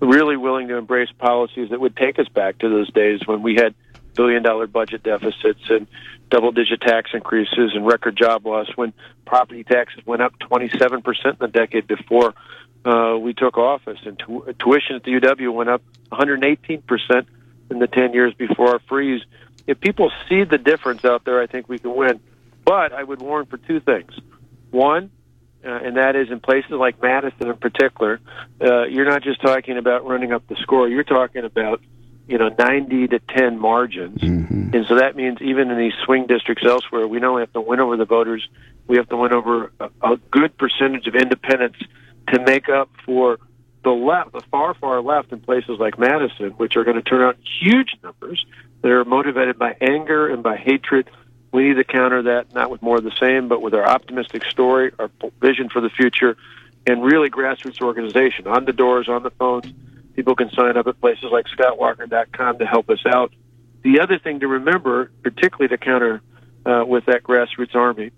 really 0.00 0.36
willing 0.36 0.66
to 0.66 0.76
embrace 0.76 1.10
policies 1.18 1.70
that 1.70 1.80
would 1.80 1.94
take 1.94 2.18
us 2.18 2.26
back 2.26 2.58
to 2.58 2.68
those 2.68 2.92
days 2.92 3.20
when 3.26 3.42
we 3.42 3.54
had 3.54 3.76
billion 4.16 4.42
dollar 4.42 4.66
budget 4.66 5.04
deficits 5.04 5.70
and 5.70 5.86
double 6.30 6.52
digit 6.52 6.80
tax 6.80 7.10
increases 7.12 7.72
and 7.74 7.86
record 7.86 8.16
job 8.16 8.46
loss 8.46 8.68
when 8.76 8.92
property 9.26 9.64
taxes 9.64 10.04
went 10.06 10.22
up 10.22 10.38
27% 10.38 11.02
in 11.26 11.36
the 11.40 11.48
decade 11.48 11.86
before 11.86 12.34
uh, 12.84 13.16
we 13.20 13.34
took 13.34 13.58
office 13.58 13.98
and 14.04 14.18
tu- 14.18 14.54
tuition 14.58 14.96
at 14.96 15.02
the 15.02 15.12
UW 15.12 15.52
went 15.52 15.68
up 15.68 15.82
118% 16.12 17.26
in 17.70 17.78
the 17.78 17.86
10 17.86 18.14
years 18.14 18.32
before 18.34 18.70
our 18.70 18.78
freeze. 18.88 19.22
If 19.66 19.80
people 19.80 20.10
see 20.28 20.44
the 20.44 20.58
difference 20.58 21.04
out 21.04 21.24
there, 21.24 21.40
I 21.40 21.46
think 21.46 21.68
we 21.68 21.78
can 21.78 21.94
win. 21.94 22.20
But 22.64 22.92
I 22.92 23.02
would 23.02 23.20
warn 23.20 23.46
for 23.46 23.58
two 23.58 23.80
things. 23.80 24.12
One, 24.70 25.10
uh, 25.64 25.68
and 25.68 25.96
that 25.96 26.16
is 26.16 26.30
in 26.30 26.40
places 26.40 26.70
like 26.70 27.02
Madison 27.02 27.48
in 27.48 27.56
particular, 27.56 28.20
uh, 28.60 28.84
you're 28.84 29.04
not 29.04 29.22
just 29.22 29.42
talking 29.42 29.76
about 29.76 30.06
running 30.06 30.32
up 30.32 30.46
the 30.48 30.56
score, 30.56 30.88
you're 30.88 31.04
talking 31.04 31.44
about 31.44 31.82
you 32.30 32.38
know 32.38 32.48
90 32.56 33.08
to 33.08 33.18
10 33.18 33.58
margins. 33.58 34.20
Mm-hmm. 34.20 34.74
and 34.74 34.86
so 34.86 34.94
that 34.94 35.16
means 35.16 35.42
even 35.42 35.70
in 35.70 35.76
these 35.76 35.94
swing 36.04 36.26
districts 36.26 36.64
elsewhere 36.64 37.06
we 37.06 37.18
don't 37.18 37.40
have 37.40 37.52
to 37.52 37.60
win 37.60 37.80
over 37.80 37.96
the 37.96 38.04
voters. 38.04 38.48
We 38.86 38.96
have 38.96 39.08
to 39.08 39.16
win 39.16 39.32
over 39.32 39.72
a, 39.80 39.90
a 40.02 40.16
good 40.30 40.56
percentage 40.56 41.06
of 41.08 41.16
independents 41.16 41.78
to 42.28 42.40
make 42.40 42.68
up 42.68 42.88
for 43.04 43.38
the 43.82 43.90
left 43.90 44.32
the 44.32 44.42
far 44.50 44.74
far 44.74 45.02
left 45.02 45.32
in 45.32 45.40
places 45.40 45.78
like 45.80 45.98
Madison 45.98 46.50
which 46.52 46.76
are 46.76 46.84
going 46.84 46.96
to 46.96 47.02
turn 47.02 47.20
out 47.20 47.36
huge 47.60 47.96
numbers. 48.02 48.44
That 48.82 48.92
are 48.92 49.04
motivated 49.04 49.58
by 49.58 49.76
anger 49.78 50.28
and 50.28 50.42
by 50.42 50.56
hatred. 50.56 51.10
We 51.52 51.64
need 51.64 51.74
to 51.74 51.84
counter 51.84 52.22
that 52.22 52.54
not 52.54 52.70
with 52.70 52.80
more 52.80 52.96
of 52.96 53.04
the 53.04 53.14
same 53.20 53.48
but 53.48 53.60
with 53.60 53.74
our 53.74 53.86
optimistic 53.86 54.44
story 54.44 54.92
our 54.98 55.10
vision 55.40 55.68
for 55.68 55.82
the 55.82 55.90
future 55.90 56.36
and 56.86 57.02
really 57.02 57.28
grassroots 57.28 57.82
organization. 57.82 58.46
On 58.46 58.64
the 58.64 58.72
doors 58.72 59.08
on 59.08 59.24
the 59.24 59.30
phones 59.32 59.66
People 60.20 60.36
can 60.36 60.50
sign 60.50 60.76
up 60.76 60.86
at 60.86 61.00
places 61.00 61.24
like 61.32 61.46
scottwalker.com 61.46 62.58
to 62.58 62.66
help 62.66 62.90
us 62.90 62.98
out. 63.06 63.32
The 63.82 64.00
other 64.00 64.18
thing 64.18 64.40
to 64.40 64.48
remember, 64.48 65.10
particularly 65.22 65.68
to 65.68 65.78
counter 65.78 66.20
uh, 66.66 66.84
with 66.86 67.06
that 67.06 67.22
grassroots 67.22 67.74
army, 67.74 68.10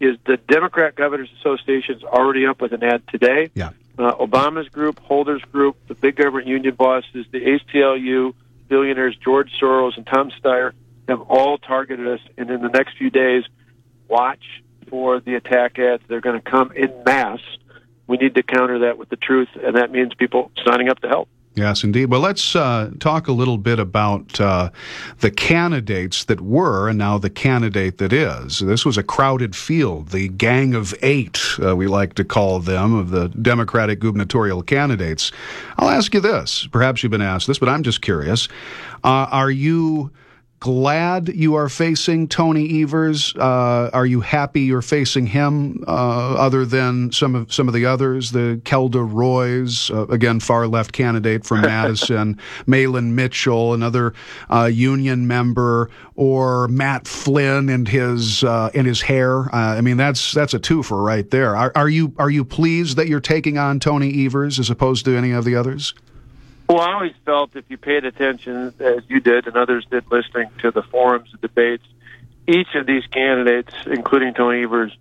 is 0.00 0.16
the 0.24 0.38
Democrat 0.38 0.94
Governors 0.94 1.28
Association 1.38 1.96
is 1.96 2.02
already 2.02 2.46
up 2.46 2.62
with 2.62 2.72
an 2.72 2.82
ad 2.82 3.06
today. 3.08 3.50
Yeah. 3.52 3.72
Uh, 3.98 4.14
Obama's 4.14 4.70
group, 4.70 5.00
Holder's 5.00 5.42
group, 5.52 5.76
the 5.86 5.94
big 5.94 6.16
government 6.16 6.46
union 6.46 6.76
bosses, 6.76 7.26
the 7.30 7.40
ACLU, 7.40 8.32
billionaires 8.68 9.14
George 9.22 9.52
Soros 9.60 9.98
and 9.98 10.06
Tom 10.06 10.30
Steyer 10.42 10.72
have 11.08 11.20
all 11.28 11.58
targeted 11.58 12.08
us. 12.08 12.20
And 12.38 12.48
in 12.48 12.62
the 12.62 12.70
next 12.70 12.96
few 12.96 13.10
days, 13.10 13.44
watch 14.08 14.62
for 14.88 15.20
the 15.20 15.34
attack 15.34 15.78
ads. 15.78 16.02
They're 16.08 16.22
going 16.22 16.40
to 16.40 16.50
come 16.50 16.72
in 16.72 16.90
mass. 17.04 17.40
We 18.06 18.16
need 18.16 18.34
to 18.36 18.42
counter 18.42 18.78
that 18.78 18.96
with 18.96 19.10
the 19.10 19.16
truth, 19.16 19.50
and 19.62 19.76
that 19.76 19.90
means 19.90 20.14
people 20.14 20.50
signing 20.64 20.88
up 20.88 21.00
to 21.00 21.08
help. 21.08 21.28
Yes, 21.56 21.82
indeed. 21.82 22.06
Well, 22.06 22.20
let's 22.20 22.54
uh, 22.54 22.90
talk 23.00 23.26
a 23.26 23.32
little 23.32 23.58
bit 23.58 23.80
about 23.80 24.40
uh, 24.40 24.70
the 25.18 25.32
candidates 25.32 26.24
that 26.26 26.40
were 26.40 26.88
and 26.88 26.96
now 26.96 27.18
the 27.18 27.28
candidate 27.28 27.98
that 27.98 28.12
is. 28.12 28.60
This 28.60 28.86
was 28.86 28.96
a 28.96 29.02
crowded 29.02 29.56
field, 29.56 30.10
the 30.10 30.28
gang 30.28 30.74
of 30.74 30.94
eight, 31.02 31.40
uh, 31.60 31.74
we 31.74 31.88
like 31.88 32.14
to 32.14 32.24
call 32.24 32.60
them, 32.60 32.94
of 32.94 33.10
the 33.10 33.28
Democratic 33.30 33.98
gubernatorial 33.98 34.62
candidates. 34.62 35.32
I'll 35.76 35.88
ask 35.88 36.14
you 36.14 36.20
this. 36.20 36.68
Perhaps 36.68 37.02
you've 37.02 37.10
been 37.10 37.20
asked 37.20 37.48
this, 37.48 37.58
but 37.58 37.68
I'm 37.68 37.82
just 37.82 38.00
curious. 38.00 38.46
Uh, 39.02 39.26
are 39.30 39.50
you 39.50 40.12
glad 40.60 41.28
you 41.28 41.54
are 41.54 41.70
facing 41.70 42.28
Tony 42.28 42.82
Evers? 42.82 43.34
Uh, 43.34 43.90
are 43.92 44.04
you 44.04 44.20
happy 44.20 44.60
you're 44.60 44.82
facing 44.82 45.26
him? 45.26 45.82
Uh, 45.88 46.34
other 46.34 46.66
than 46.66 47.10
some 47.12 47.34
of 47.34 47.52
some 47.52 47.66
of 47.66 47.74
the 47.74 47.86
others, 47.86 48.32
the 48.32 48.60
Kelda 48.64 49.02
Roys, 49.02 49.90
uh, 49.90 50.06
again 50.08 50.38
far 50.38 50.68
left 50.68 50.92
candidate 50.92 51.44
from 51.44 51.60
Madison, 51.62 52.38
Mahlon 52.66 53.12
Mitchell, 53.12 53.72
another 53.72 54.12
uh, 54.50 54.66
union 54.66 55.26
member, 55.26 55.90
or 56.14 56.68
Matt 56.68 57.08
Flynn 57.08 57.70
and 57.70 57.88
his 57.88 58.44
uh, 58.44 58.70
and 58.74 58.86
his 58.86 59.00
hair. 59.00 59.52
Uh, 59.54 59.76
I 59.76 59.80
mean, 59.80 59.96
that's 59.96 60.32
that's 60.32 60.52
a 60.52 60.60
twofer 60.60 61.02
right 61.02 61.28
there. 61.30 61.56
Are, 61.56 61.72
are 61.74 61.88
you 61.88 62.14
are 62.18 62.30
you 62.30 62.44
pleased 62.44 62.98
that 62.98 63.08
you're 63.08 63.20
taking 63.20 63.56
on 63.56 63.80
Tony 63.80 64.26
Evers 64.26 64.58
as 64.58 64.68
opposed 64.68 65.06
to 65.06 65.16
any 65.16 65.32
of 65.32 65.44
the 65.44 65.56
others? 65.56 65.94
Well, 66.70 66.78
I 66.82 66.92
always 66.92 67.14
felt 67.24 67.56
if 67.56 67.64
you 67.68 67.76
paid 67.78 68.04
attention, 68.04 68.72
as 68.78 69.02
you 69.08 69.18
did 69.18 69.48
and 69.48 69.56
others 69.56 69.84
did, 69.90 70.04
listening 70.08 70.50
to 70.60 70.70
the 70.70 70.82
forums, 70.82 71.32
the 71.32 71.38
debates, 71.38 71.82
each 72.46 72.76
of 72.76 72.86
these 72.86 73.04
candidates, 73.08 73.74
including 73.86 74.34
Tony 74.34 74.62
Evers, 74.62 74.96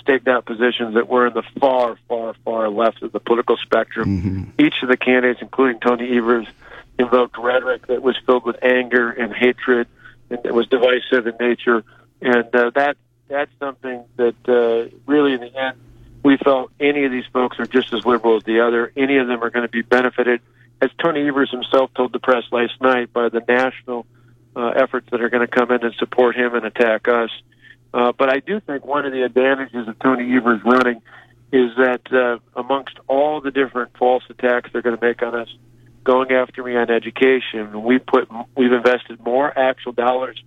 staked 0.00 0.26
out 0.26 0.46
positions 0.46 0.94
that 0.94 1.08
were 1.08 1.28
in 1.28 1.32
the 1.32 1.44
far, 1.60 1.96
far, 2.08 2.34
far 2.44 2.68
left 2.68 3.04
of 3.04 3.12
the 3.12 3.20
political 3.20 3.56
spectrum. 3.56 4.08
Mm-hmm. 4.08 4.42
Each 4.58 4.74
of 4.82 4.88
the 4.88 4.96
candidates, 4.96 5.38
including 5.40 5.78
Tony 5.78 6.10
Evers, 6.16 6.48
invoked 6.98 7.38
rhetoric 7.38 7.86
that 7.86 8.02
was 8.02 8.16
filled 8.26 8.44
with 8.44 8.56
anger 8.60 9.08
and 9.08 9.32
hatred, 9.32 9.86
and 10.28 10.44
it 10.44 10.52
was 10.52 10.66
divisive 10.66 11.28
in 11.28 11.36
nature. 11.38 11.84
And 12.20 12.52
uh, 12.52 12.70
that 12.74 12.96
that's 13.28 13.52
something 13.60 14.04
that 14.16 14.34
uh, 14.48 14.92
really, 15.06 15.34
in 15.34 15.40
the 15.40 15.56
end, 15.56 15.78
we 16.24 16.36
felt 16.36 16.72
any 16.80 17.04
of 17.04 17.12
these 17.12 17.26
folks 17.32 17.60
are 17.60 17.66
just 17.66 17.92
as 17.92 18.04
liberal 18.04 18.38
as 18.38 18.42
the 18.42 18.66
other. 18.66 18.92
Any 18.96 19.18
of 19.18 19.28
them 19.28 19.40
are 19.44 19.50
going 19.50 19.64
to 19.64 19.70
be 19.70 19.82
benefited, 19.82 20.40
as 20.82 20.90
Tony 21.02 21.26
Evers 21.28 21.50
himself 21.50 21.90
told 21.94 22.12
the 22.12 22.18
press 22.18 22.42
last 22.50 22.80
night, 22.80 23.12
by 23.12 23.28
the 23.28 23.40
national 23.48 24.04
uh, 24.56 24.70
efforts 24.70 25.08
that 25.12 25.22
are 25.22 25.30
going 25.30 25.46
to 25.46 25.56
come 25.58 25.70
in 25.70 25.84
and 25.84 25.94
support 25.94 26.36
him 26.36 26.54
and 26.54 26.66
attack 26.66 27.06
us. 27.06 27.30
Uh, 27.94 28.12
but 28.18 28.28
I 28.28 28.40
do 28.40 28.58
think 28.60 28.84
one 28.84 29.06
of 29.06 29.12
the 29.12 29.22
advantages 29.22 29.86
of 29.86 29.98
Tony 30.00 30.36
Evers 30.36 30.60
running 30.64 31.00
is 31.52 31.70
that 31.76 32.00
uh, 32.12 32.38
amongst 32.58 32.98
all 33.06 33.40
the 33.40 33.50
different 33.50 33.96
false 33.96 34.24
attacks 34.28 34.70
they're 34.72 34.82
going 34.82 34.98
to 34.98 35.04
make 35.04 35.22
on 35.22 35.34
us, 35.34 35.48
going 36.02 36.32
after 36.32 36.64
me 36.64 36.74
on 36.74 36.90
education, 36.90 37.82
we 37.84 37.98
put 37.98 38.28
we've 38.56 38.72
invested 38.72 39.20
more 39.24 39.56
actual 39.56 39.92
dollars 39.92 40.42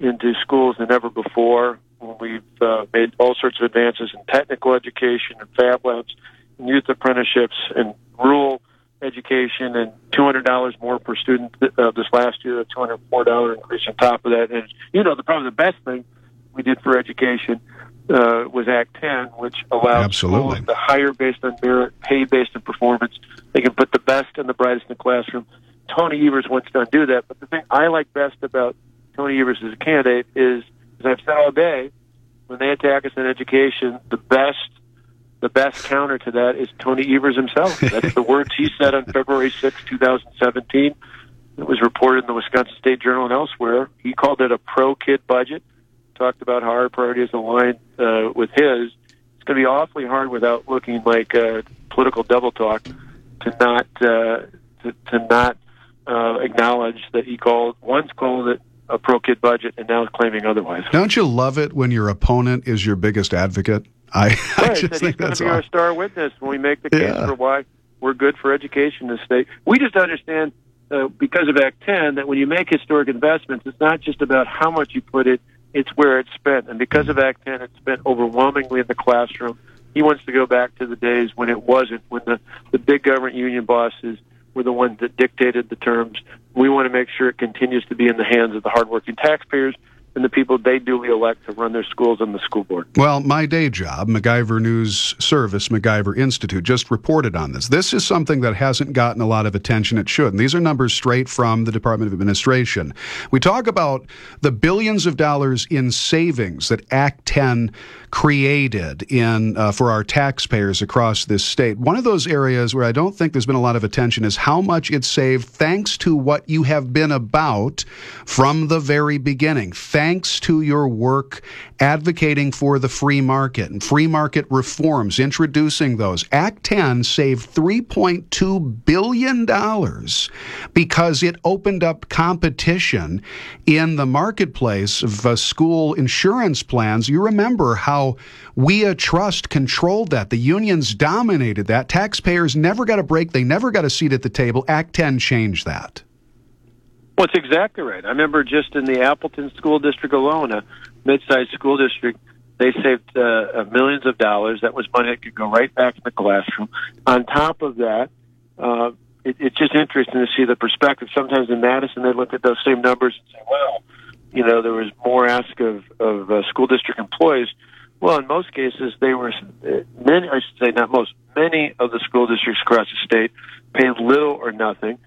into 0.00 0.34
schools 0.42 0.76
than 0.78 0.92
ever 0.92 1.08
before. 1.08 1.78
We've 2.20 2.42
uh, 2.60 2.86
made 2.92 3.14
all 3.18 3.34
sorts 3.40 3.58
of 3.58 3.64
advances 3.64 4.10
in 4.12 4.24
technical 4.26 4.74
education 4.74 5.36
and 5.40 5.48
fab 5.56 5.84
labs, 5.84 6.14
and 6.58 6.68
youth 6.68 6.88
apprenticeships, 6.88 7.56
and 7.74 7.94
rural 8.18 8.60
education, 9.02 9.76
and 9.76 9.92
two 10.12 10.24
hundred 10.24 10.44
dollars 10.44 10.74
more 10.80 10.98
per 10.98 11.14
student 11.16 11.54
uh, 11.62 11.90
this 11.92 12.06
last 12.12 12.44
year, 12.44 12.60
a 12.60 12.64
two 12.64 12.80
hundred 12.80 13.00
four 13.10 13.24
dollar 13.24 13.54
increase 13.54 13.82
on 13.88 13.94
top 13.96 14.24
of 14.24 14.32
that. 14.32 14.50
And 14.50 14.68
you 14.92 15.02
know, 15.02 15.14
the 15.14 15.22
probably 15.22 15.46
the 15.46 15.56
best 15.56 15.76
thing 15.84 16.04
we 16.52 16.62
did 16.62 16.80
for 16.80 16.98
education 16.98 17.60
uh, 18.10 18.44
was 18.52 18.68
Act 18.68 18.96
10, 19.00 19.26
which 19.36 19.56
allows 19.70 20.06
Absolutely. 20.06 20.56
schools 20.56 20.66
to 20.66 20.74
hire 20.74 21.12
based 21.12 21.44
on 21.44 21.56
merit, 21.62 21.98
pay 22.00 22.24
based 22.24 22.50
on 22.54 22.62
performance. 22.62 23.18
They 23.52 23.60
can 23.60 23.74
put 23.74 23.92
the 23.92 23.98
best 23.98 24.38
and 24.38 24.48
the 24.48 24.54
brightest 24.54 24.86
in 24.86 24.96
the 24.96 25.02
classroom. 25.02 25.46
Tony 25.94 26.26
Evers 26.26 26.46
wants 26.48 26.70
to 26.72 26.80
undo 26.80 27.06
that. 27.06 27.24
But 27.28 27.40
the 27.40 27.46
thing 27.46 27.62
I 27.70 27.88
like 27.88 28.12
best 28.12 28.36
about 28.42 28.76
Tony 29.14 29.40
Evers 29.40 29.58
as 29.64 29.72
a 29.72 29.76
candidate 29.76 30.26
is, 30.34 30.64
as 31.00 31.06
I've 31.06 31.20
said 31.24 31.36
all 31.36 31.50
day, 31.50 31.90
when 32.46 32.58
they 32.58 32.70
attack 32.70 33.04
us 33.04 33.12
in 33.16 33.26
education, 33.26 33.98
the 34.10 34.16
best 34.16 34.70
the 35.40 35.48
best 35.48 35.84
counter 35.84 36.18
to 36.18 36.30
that 36.32 36.56
is 36.56 36.68
Tony 36.78 37.14
Evers 37.14 37.36
himself. 37.36 37.78
That's 37.80 38.14
the 38.14 38.22
words 38.22 38.50
he 38.56 38.68
said 38.78 38.94
on 38.94 39.04
February 39.04 39.50
6, 39.50 39.84
2017. 39.88 40.94
It 41.56 41.66
was 41.66 41.80
reported 41.80 42.24
in 42.24 42.26
the 42.26 42.34
Wisconsin 42.34 42.74
State 42.78 43.00
Journal 43.00 43.24
and 43.24 43.32
elsewhere. 43.32 43.88
He 43.98 44.12
called 44.12 44.40
it 44.40 44.52
a 44.52 44.58
pro 44.58 44.94
kid 44.94 45.26
budget 45.26 45.62
talked 46.18 46.42
about 46.42 46.62
how 46.62 46.70
our 46.70 46.88
priorities 46.88 47.30
align 47.32 47.78
uh, 47.98 48.30
with 48.34 48.50
his. 48.50 48.92
It's 49.36 49.44
going 49.44 49.56
to 49.56 49.62
be 49.62 49.66
awfully 49.66 50.04
hard 50.04 50.28
without 50.28 50.68
looking 50.68 51.02
like 51.04 51.34
uh, 51.34 51.62
political 51.90 52.24
double 52.24 52.52
talk 52.52 52.82
to 52.82 53.56
not 53.60 53.86
uh, 54.00 54.46
to, 54.82 54.92
to 55.06 55.26
not 55.30 55.56
uh, 56.06 56.40
acknowledge 56.40 57.00
that 57.12 57.24
he 57.24 57.36
called 57.36 57.76
once 57.80 58.10
called 58.16 58.48
it 58.48 58.60
a 58.88 58.98
pro 58.98 59.20
kid 59.20 59.40
budget 59.40 59.74
and 59.78 59.88
now 59.88 60.02
is 60.02 60.08
claiming 60.12 60.44
otherwise. 60.44 60.82
Don't 60.92 61.14
you 61.14 61.26
love 61.26 61.58
it 61.58 61.72
when 61.72 61.90
your 61.90 62.08
opponent 62.08 62.66
is 62.66 62.84
your 62.84 62.96
biggest 62.96 63.32
advocate? 63.32 63.86
I, 64.12 64.26
I 64.56 64.68
just 64.74 64.80
he's 64.80 65.00
think 65.00 65.16
going 65.16 65.30
that's 65.30 65.38
to 65.38 65.44
be 65.44 65.50
our 65.50 65.62
star 65.62 65.92
witness 65.94 66.32
when 66.40 66.50
we 66.50 66.58
make 66.58 66.82
the 66.82 66.90
case 66.90 67.00
Yeah. 67.02 67.26
for 67.26 67.34
why 67.34 67.64
we're 68.00 68.14
good 68.14 68.36
for 68.38 68.52
education 68.52 69.08
in 69.10 69.16
the 69.16 69.24
state. 69.24 69.48
We 69.64 69.78
just 69.78 69.96
understand 69.96 70.52
uh, 70.90 71.08
because 71.08 71.48
of 71.48 71.56
Act 71.56 71.82
10 71.84 72.14
that 72.16 72.28
when 72.28 72.38
you 72.38 72.46
make 72.46 72.68
historic 72.70 73.08
investments, 73.08 73.66
it's 73.66 73.80
not 73.80 74.00
just 74.00 74.22
about 74.22 74.46
how 74.46 74.70
much 74.70 74.94
you 74.94 75.02
put 75.02 75.26
it, 75.26 75.40
it's 75.74 75.90
where 75.96 76.18
it's 76.18 76.30
spent. 76.34 76.68
And 76.68 76.78
because 76.78 77.08
of 77.08 77.18
Act 77.18 77.44
10, 77.44 77.60
it's 77.62 77.76
spent 77.76 78.00
overwhelmingly 78.06 78.80
in 78.80 78.86
the 78.86 78.94
classroom. 78.94 79.58
He 79.94 80.02
wants 80.02 80.24
to 80.26 80.32
go 80.32 80.46
back 80.46 80.76
to 80.78 80.86
the 80.86 80.96
days 80.96 81.30
when 81.34 81.50
it 81.50 81.62
wasn't, 81.62 82.02
when 82.08 82.22
the, 82.24 82.40
the 82.70 82.78
big 82.78 83.02
government 83.02 83.34
union 83.34 83.64
bosses 83.64 84.18
were 84.54 84.62
the 84.62 84.72
ones 84.72 85.00
that 85.00 85.16
dictated 85.16 85.68
the 85.68 85.76
terms. 85.76 86.18
We 86.54 86.68
want 86.68 86.86
to 86.86 86.90
make 86.90 87.08
sure 87.10 87.28
it 87.28 87.38
continues 87.38 87.84
to 87.86 87.94
be 87.94 88.06
in 88.06 88.16
the 88.16 88.24
hands 88.24 88.54
of 88.54 88.62
the 88.62 88.70
hardworking 88.70 89.16
taxpayers 89.16 89.74
and 90.18 90.24
the 90.24 90.28
people 90.28 90.58
they 90.58 90.80
duly 90.80 91.10
elect 91.10 91.46
to 91.46 91.52
run 91.52 91.72
their 91.72 91.84
schools 91.84 92.20
and 92.20 92.34
the 92.34 92.40
school 92.40 92.64
board. 92.64 92.88
Well, 92.96 93.20
my 93.20 93.46
day 93.46 93.70
job, 93.70 94.08
MacIver 94.08 94.60
News 94.60 95.14
Service, 95.20 95.68
MacIver 95.68 96.18
Institute, 96.18 96.64
just 96.64 96.90
reported 96.90 97.36
on 97.36 97.52
this. 97.52 97.68
This 97.68 97.94
is 97.94 98.04
something 98.04 98.40
that 98.40 98.56
hasn't 98.56 98.94
gotten 98.94 99.22
a 99.22 99.26
lot 99.28 99.46
of 99.46 99.54
attention. 99.54 99.96
It 99.96 100.08
should. 100.08 100.32
And 100.32 100.40
these 100.40 100.56
are 100.56 100.60
numbers 100.60 100.92
straight 100.92 101.28
from 101.28 101.66
the 101.66 101.70
Department 101.70 102.08
of 102.08 102.12
Administration. 102.14 102.92
We 103.30 103.38
talk 103.38 103.68
about 103.68 104.06
the 104.40 104.50
billions 104.50 105.06
of 105.06 105.16
dollars 105.16 105.68
in 105.70 105.92
savings 105.92 106.68
that 106.68 106.84
Act 106.92 107.24
10 107.26 107.70
created 108.10 109.02
in 109.12 109.56
uh, 109.56 109.70
for 109.70 109.90
our 109.90 110.02
taxpayers 110.02 110.82
across 110.82 111.26
this 111.26 111.44
state. 111.44 111.78
One 111.78 111.96
of 111.96 112.04
those 112.04 112.26
areas 112.26 112.74
where 112.74 112.84
I 112.84 112.92
don't 112.92 113.14
think 113.14 113.32
there's 113.32 113.46
been 113.46 113.54
a 113.54 113.60
lot 113.60 113.76
of 113.76 113.84
attention 113.84 114.24
is 114.24 114.36
how 114.36 114.60
much 114.60 114.90
it 114.90 115.04
saved 115.04 115.46
thanks 115.46 115.96
to 115.98 116.16
what 116.16 116.48
you 116.48 116.62
have 116.64 116.92
been 116.92 117.12
about 117.12 117.84
from 118.24 118.68
the 118.68 118.80
very 118.80 119.18
beginning. 119.18 119.72
To 120.08 120.62
your 120.62 120.88
work 120.88 121.42
advocating 121.80 122.50
for 122.50 122.78
the 122.78 122.88
free 122.88 123.20
market 123.20 123.70
and 123.70 123.84
free 123.84 124.06
market 124.06 124.46
reforms, 124.48 125.18
introducing 125.18 125.98
those. 125.98 126.24
Act 126.32 126.64
10 126.64 127.04
saved 127.04 127.54
$3.2 127.54 128.84
billion 128.86 129.46
because 130.72 131.22
it 131.22 131.36
opened 131.44 131.84
up 131.84 132.08
competition 132.08 133.20
in 133.66 133.96
the 133.96 134.06
marketplace 134.06 135.02
of 135.02 135.26
uh, 135.26 135.36
school 135.36 135.92
insurance 135.92 136.62
plans. 136.62 137.10
You 137.10 137.22
remember 137.22 137.74
how 137.74 138.16
WEA 138.56 138.94
Trust 138.94 139.50
controlled 139.50 140.10
that. 140.10 140.30
The 140.30 140.38
unions 140.38 140.94
dominated 140.94 141.66
that. 141.66 141.90
Taxpayers 141.90 142.56
never 142.56 142.86
got 142.86 142.98
a 142.98 143.02
break, 143.02 143.32
they 143.32 143.44
never 143.44 143.70
got 143.70 143.84
a 143.84 143.90
seat 143.90 144.14
at 144.14 144.22
the 144.22 144.30
table. 144.30 144.64
Act 144.68 144.94
10 144.94 145.18
changed 145.18 145.66
that. 145.66 146.02
Well, 147.18 147.24
it's 147.24 147.34
exactly 147.34 147.82
right. 147.82 148.04
I 148.04 148.10
remember 148.10 148.44
just 148.44 148.76
in 148.76 148.84
the 148.84 149.00
Appleton 149.00 149.50
School 149.56 149.80
District 149.80 150.14
alone, 150.14 150.52
a 150.52 150.62
mid-sized 151.04 151.50
school 151.50 151.76
district, 151.76 152.20
they 152.58 152.70
saved 152.70 153.10
uh, 153.16 153.20
uh, 153.20 153.64
millions 153.72 154.06
of 154.06 154.16
dollars. 154.18 154.60
That 154.62 154.72
was 154.72 154.86
money 154.94 155.10
that 155.10 155.22
could 155.22 155.34
go 155.34 155.50
right 155.50 155.74
back 155.74 155.96
in 155.96 156.02
the 156.04 156.12
classroom. 156.12 156.68
On 157.08 157.26
top 157.26 157.62
of 157.62 157.78
that, 157.78 158.10
uh, 158.56 158.92
it, 159.24 159.34
it's 159.40 159.56
just 159.56 159.74
interesting 159.74 160.14
to 160.14 160.26
see 160.36 160.44
the 160.44 160.54
perspective. 160.54 161.08
Sometimes 161.12 161.50
in 161.50 161.60
Madison, 161.60 162.04
they 162.04 162.12
look 162.12 162.34
at 162.34 162.42
those 162.42 162.58
same 162.64 162.82
numbers 162.82 163.18
and 163.18 163.32
say, 163.32 163.42
"Well, 163.50 163.82
you 164.32 164.44
know, 164.46 164.62
there 164.62 164.72
was 164.72 164.92
more 165.04 165.26
ask 165.26 165.58
of 165.58 165.82
of 165.98 166.30
uh, 166.30 166.42
school 166.50 166.68
district 166.68 167.00
employees." 167.00 167.48
Well, 167.98 168.20
in 168.20 168.28
most 168.28 168.54
cases, 168.54 168.94
they 169.00 169.14
were 169.14 169.30
uh, 169.30 169.82
many. 169.98 170.28
I 170.28 170.38
should 170.38 170.66
say, 170.66 170.70
not 170.70 170.92
most. 170.92 171.14
Many 171.34 171.74
of 171.80 171.90
the 171.90 171.98
school 172.04 172.28
districts 172.28 172.62
across 172.62 172.86
the 172.86 173.04
state 173.04 173.32
paid 173.74 174.00
little 174.00 174.34
or 174.34 174.52
nothing 174.52 174.98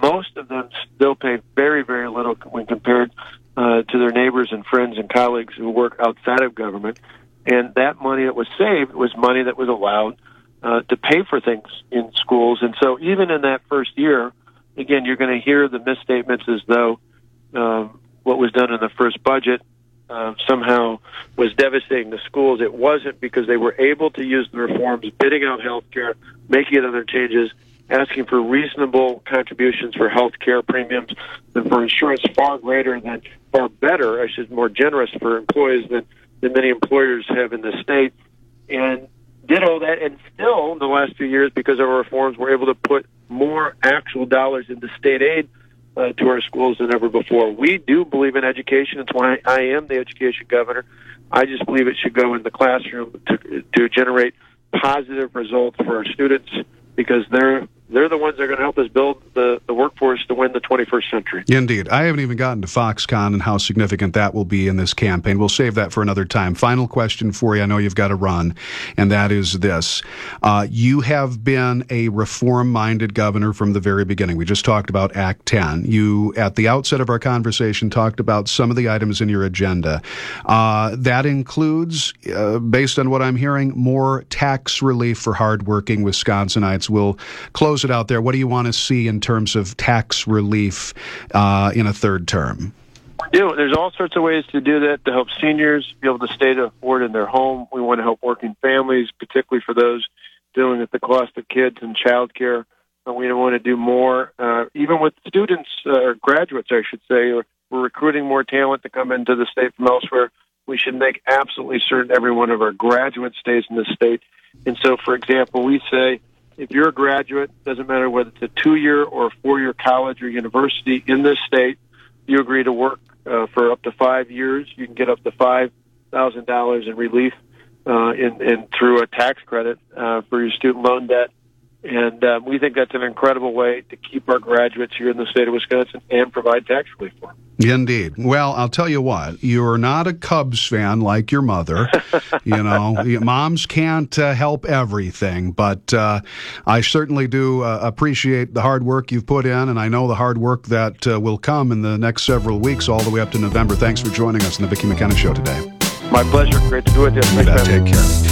most 0.00 0.36
of 0.36 0.48
them 0.48 0.68
still 0.94 1.14
pay 1.14 1.38
very, 1.54 1.82
very 1.84 2.08
little 2.08 2.34
when 2.50 2.66
compared 2.66 3.12
uh, 3.56 3.82
to 3.82 3.98
their 3.98 4.10
neighbors 4.10 4.48
and 4.52 4.64
friends 4.64 4.96
and 4.98 5.08
colleagues 5.08 5.54
who 5.56 5.70
work 5.70 5.96
outside 6.00 6.42
of 6.42 6.54
government. 6.54 6.98
And 7.46 7.74
that 7.74 8.00
money 8.00 8.24
that 8.24 8.36
was 8.36 8.48
saved 8.58 8.92
was 8.94 9.14
money 9.16 9.42
that 9.44 9.56
was 9.56 9.68
allowed 9.68 10.16
uh, 10.62 10.82
to 10.82 10.96
pay 10.96 11.22
for 11.28 11.40
things 11.40 11.66
in 11.90 12.12
schools. 12.14 12.60
And 12.62 12.74
so, 12.82 12.98
even 13.00 13.30
in 13.30 13.42
that 13.42 13.62
first 13.68 13.96
year, 13.96 14.32
again, 14.76 15.04
you're 15.04 15.16
going 15.16 15.38
to 15.38 15.44
hear 15.44 15.68
the 15.68 15.78
misstatements 15.78 16.44
as 16.48 16.60
though 16.66 17.00
um, 17.54 18.00
what 18.22 18.38
was 18.38 18.52
done 18.52 18.72
in 18.72 18.80
the 18.80 18.90
first 18.90 19.22
budget 19.22 19.62
uh, 20.10 20.34
somehow 20.48 20.98
was 21.36 21.54
devastating 21.54 22.10
the 22.10 22.18
schools. 22.26 22.60
It 22.60 22.74
wasn't 22.74 23.20
because 23.20 23.46
they 23.46 23.56
were 23.56 23.74
able 23.78 24.10
to 24.12 24.24
use 24.24 24.48
the 24.52 24.58
reforms, 24.58 25.10
bidding 25.18 25.44
out 25.44 25.62
health 25.62 25.84
care, 25.92 26.14
making 26.48 26.84
other 26.84 27.04
changes, 27.04 27.50
asking 27.90 28.26
for 28.26 28.40
reasonable 28.40 29.22
contributions 29.26 29.94
for 29.94 30.08
health 30.08 30.34
care 30.38 30.62
premiums 30.62 31.12
and 31.54 31.68
for 31.68 31.82
insurance 31.82 32.22
far 32.34 32.58
greater 32.58 33.00
than, 33.00 33.22
far 33.52 33.68
better, 33.68 34.22
I 34.22 34.28
should, 34.28 34.50
more 34.50 34.68
generous 34.68 35.10
for 35.18 35.36
employees 35.36 35.88
than, 35.90 36.06
than 36.40 36.52
many 36.52 36.68
employers 36.68 37.26
have 37.28 37.52
in 37.52 37.60
the 37.60 37.72
state. 37.82 38.12
And 38.68 39.08
did 39.46 39.64
all 39.64 39.80
that, 39.80 40.00
and 40.00 40.16
still, 40.34 40.72
in 40.72 40.78
the 40.78 40.86
last 40.86 41.16
few 41.16 41.26
years, 41.26 41.50
because 41.52 41.80
of 41.80 41.88
our 41.88 41.98
reforms, 41.98 42.38
we're 42.38 42.54
able 42.54 42.66
to 42.66 42.74
put 42.74 43.06
more 43.28 43.74
actual 43.82 44.26
dollars 44.26 44.66
into 44.68 44.88
state 44.96 45.22
aid 45.22 45.48
uh, 45.96 46.12
to 46.12 46.28
our 46.28 46.40
schools 46.40 46.78
than 46.78 46.94
ever 46.94 47.08
before. 47.08 47.50
We 47.50 47.78
do 47.78 48.04
believe 48.04 48.36
in 48.36 48.44
education. 48.44 49.00
It's 49.00 49.12
why 49.12 49.38
I 49.44 49.62
am 49.74 49.88
the 49.88 49.96
education 49.96 50.46
governor. 50.48 50.84
I 51.32 51.46
just 51.46 51.66
believe 51.66 51.88
it 51.88 51.96
should 52.00 52.14
go 52.14 52.34
in 52.34 52.42
the 52.44 52.50
classroom 52.50 53.20
to, 53.26 53.62
to 53.76 53.88
generate 53.88 54.34
positive 54.72 55.34
results 55.34 55.76
for 55.78 55.96
our 55.96 56.04
students 56.04 56.50
because 56.94 57.24
they're 57.30 57.66
they're 57.92 58.08
the 58.08 58.16
ones 58.16 58.36
that 58.36 58.44
are 58.44 58.46
going 58.46 58.58
to 58.58 58.62
help 58.62 58.78
us 58.78 58.88
build 58.88 59.22
the, 59.34 59.60
the 59.66 59.74
workforce 59.74 60.24
to 60.26 60.34
win 60.34 60.52
the 60.52 60.60
21st 60.60 61.10
century. 61.10 61.44
Indeed. 61.48 61.88
I 61.88 62.04
haven't 62.04 62.20
even 62.20 62.36
gotten 62.36 62.62
to 62.62 62.68
Foxconn 62.68 63.28
and 63.28 63.42
how 63.42 63.58
significant 63.58 64.14
that 64.14 64.34
will 64.34 64.44
be 64.44 64.68
in 64.68 64.76
this 64.76 64.94
campaign. 64.94 65.38
We'll 65.38 65.48
save 65.48 65.74
that 65.74 65.92
for 65.92 66.02
another 66.02 66.24
time. 66.24 66.54
Final 66.54 66.86
question 66.86 67.32
for 67.32 67.56
you. 67.56 67.62
I 67.62 67.66
know 67.66 67.78
you've 67.78 67.94
got 67.94 68.08
to 68.08 68.14
run, 68.14 68.54
and 68.96 69.10
that 69.10 69.32
is 69.32 69.54
this. 69.54 70.02
Uh, 70.42 70.66
you 70.70 71.00
have 71.00 71.42
been 71.42 71.84
a 71.90 72.08
reform 72.10 72.70
minded 72.70 73.14
governor 73.14 73.52
from 73.52 73.72
the 73.72 73.80
very 73.80 74.04
beginning. 74.04 74.36
We 74.36 74.44
just 74.44 74.64
talked 74.64 74.88
about 74.88 75.16
Act 75.16 75.46
10. 75.46 75.84
You, 75.86 76.32
at 76.36 76.56
the 76.56 76.68
outset 76.68 77.00
of 77.00 77.10
our 77.10 77.18
conversation, 77.18 77.90
talked 77.90 78.20
about 78.20 78.48
some 78.48 78.70
of 78.70 78.76
the 78.76 78.88
items 78.88 79.20
in 79.20 79.28
your 79.28 79.44
agenda. 79.44 80.00
Uh, 80.46 80.94
that 80.98 81.26
includes, 81.26 82.14
uh, 82.34 82.58
based 82.58 82.98
on 82.98 83.10
what 83.10 83.22
I'm 83.22 83.36
hearing, 83.36 83.72
more 83.76 84.24
tax 84.30 84.80
relief 84.80 85.18
for 85.18 85.34
hardworking 85.34 86.04
Wisconsinites. 86.04 86.88
We'll 86.88 87.18
close 87.52 87.79
it 87.84 87.90
out 87.90 88.08
there. 88.08 88.20
What 88.20 88.32
do 88.32 88.38
you 88.38 88.48
want 88.48 88.66
to 88.66 88.72
see 88.72 89.08
in 89.08 89.20
terms 89.20 89.56
of 89.56 89.76
tax 89.76 90.26
relief 90.26 90.94
uh, 91.32 91.72
in 91.74 91.86
a 91.86 91.92
third 91.92 92.28
term? 92.28 92.72
We 93.20 93.38
do. 93.38 93.54
There's 93.54 93.76
all 93.76 93.90
sorts 93.92 94.16
of 94.16 94.22
ways 94.22 94.44
to 94.52 94.60
do 94.60 94.80
that 94.80 95.04
to 95.04 95.12
help 95.12 95.28
seniors 95.40 95.92
be 96.00 96.08
able 96.08 96.20
to 96.20 96.32
stay 96.32 96.54
to 96.54 96.64
afford 96.64 97.02
in 97.02 97.12
their 97.12 97.26
home. 97.26 97.66
We 97.72 97.80
want 97.80 97.98
to 97.98 98.02
help 98.02 98.20
working 98.22 98.56
families, 98.62 99.08
particularly 99.18 99.62
for 99.64 99.74
those 99.74 100.06
dealing 100.54 100.80
with 100.80 100.90
the 100.90 101.00
cost 101.00 101.36
of 101.36 101.48
kids 101.48 101.78
and 101.82 101.96
childcare. 101.96 102.64
And 103.06 103.16
we 103.16 103.32
want 103.32 103.54
to 103.54 103.58
do 103.58 103.76
more, 103.76 104.32
uh, 104.38 104.66
even 104.74 105.00
with 105.00 105.14
students 105.26 105.68
uh, 105.86 106.00
or 106.00 106.14
graduates, 106.14 106.68
I 106.70 106.82
should 106.88 107.00
say. 107.08 107.32
We're 107.70 107.82
recruiting 107.82 108.24
more 108.24 108.44
talent 108.44 108.82
to 108.82 108.90
come 108.90 109.12
into 109.12 109.36
the 109.36 109.46
state 109.46 109.74
from 109.74 109.86
elsewhere. 109.86 110.30
We 110.66 110.76
should 110.76 110.94
make 110.94 111.22
absolutely 111.26 111.80
certain 111.88 112.12
every 112.12 112.32
one 112.32 112.50
of 112.50 112.62
our 112.62 112.72
graduates 112.72 113.38
stays 113.38 113.64
in 113.70 113.76
the 113.76 113.84
state. 113.84 114.22
And 114.66 114.78
so, 114.82 114.96
for 115.04 115.14
example, 115.14 115.64
we 115.64 115.80
say 115.90 116.20
if 116.60 116.70
you're 116.70 116.88
a 116.88 116.92
graduate, 116.92 117.50
doesn't 117.64 117.88
matter 117.88 118.10
whether 118.10 118.30
it's 118.30 118.42
a 118.42 118.62
two-year 118.62 119.02
or 119.02 119.26
a 119.26 119.30
four-year 119.42 119.72
college 119.72 120.22
or 120.22 120.28
university 120.28 121.02
in 121.06 121.22
this 121.22 121.38
state, 121.46 121.78
you 122.26 122.38
agree 122.38 122.62
to 122.62 122.72
work 122.72 123.00
uh, 123.26 123.46
for 123.54 123.72
up 123.72 123.82
to 123.82 123.92
five 123.92 124.30
years, 124.30 124.68
you 124.76 124.86
can 124.86 124.94
get 124.94 125.08
up 125.08 125.22
to 125.24 125.30
five 125.32 125.72
thousand 126.10 126.46
dollars 126.46 126.86
in 126.86 126.96
relief 126.96 127.32
uh, 127.86 128.10
in, 128.10 128.42
in 128.42 128.68
through 128.76 129.00
a 129.00 129.06
tax 129.06 129.40
credit 129.46 129.78
uh, 129.96 130.22
for 130.28 130.42
your 130.42 130.50
student 130.50 130.84
loan 130.84 131.06
debt. 131.06 131.30
And 131.82 132.22
um, 132.24 132.44
we 132.44 132.58
think 132.58 132.74
that's 132.74 132.94
an 132.94 133.02
incredible 133.02 133.54
way 133.54 133.82
to 133.88 133.96
keep 133.96 134.28
our 134.28 134.38
graduates 134.38 134.94
here 134.96 135.10
in 135.10 135.16
the 135.16 135.26
state 135.26 135.48
of 135.48 135.54
Wisconsin 135.54 136.02
and 136.10 136.30
provide 136.30 136.66
tax 136.66 136.88
relief 136.98 137.14
for 137.18 137.28
them. 137.28 137.36
Indeed. 137.58 138.14
Well, 138.16 138.52
I'll 138.52 138.68
tell 138.70 138.88
you 138.88 139.02
what, 139.02 139.42
you're 139.42 139.76
not 139.76 140.06
a 140.06 140.14
Cubs 140.14 140.66
fan 140.66 141.00
like 141.00 141.30
your 141.30 141.42
mother. 141.42 141.90
you 142.44 142.62
know, 142.62 142.96
moms 143.20 143.66
can't 143.66 144.18
uh, 144.18 144.32
help 144.32 144.64
everything, 144.64 145.52
but 145.52 145.92
uh, 145.92 146.20
I 146.66 146.80
certainly 146.80 147.28
do 147.28 147.62
uh, 147.62 147.80
appreciate 147.82 148.54
the 148.54 148.62
hard 148.62 148.82
work 148.82 149.12
you've 149.12 149.26
put 149.26 149.44
in, 149.44 149.68
and 149.68 149.78
I 149.78 149.88
know 149.88 150.08
the 150.08 150.14
hard 150.14 150.38
work 150.38 150.66
that 150.68 151.06
uh, 151.06 151.20
will 151.20 151.38
come 151.38 151.70
in 151.70 151.82
the 151.82 151.98
next 151.98 152.24
several 152.24 152.58
weeks, 152.58 152.88
all 152.88 153.00
the 153.00 153.10
way 153.10 153.20
up 153.20 153.30
to 153.32 153.38
November. 153.38 153.74
Thanks 153.74 154.00
for 154.00 154.10
joining 154.10 154.42
us 154.42 154.58
on 154.58 154.62
the 154.62 154.74
Vicki 154.74 154.86
McKenna 154.86 155.16
Show 155.16 155.34
today. 155.34 155.70
My 156.10 156.22
pleasure. 156.24 156.58
Great 156.68 156.86
to 156.86 156.92
do 156.92 157.06
it. 157.06 157.22
Take 157.64 157.86
care. 157.86 158.29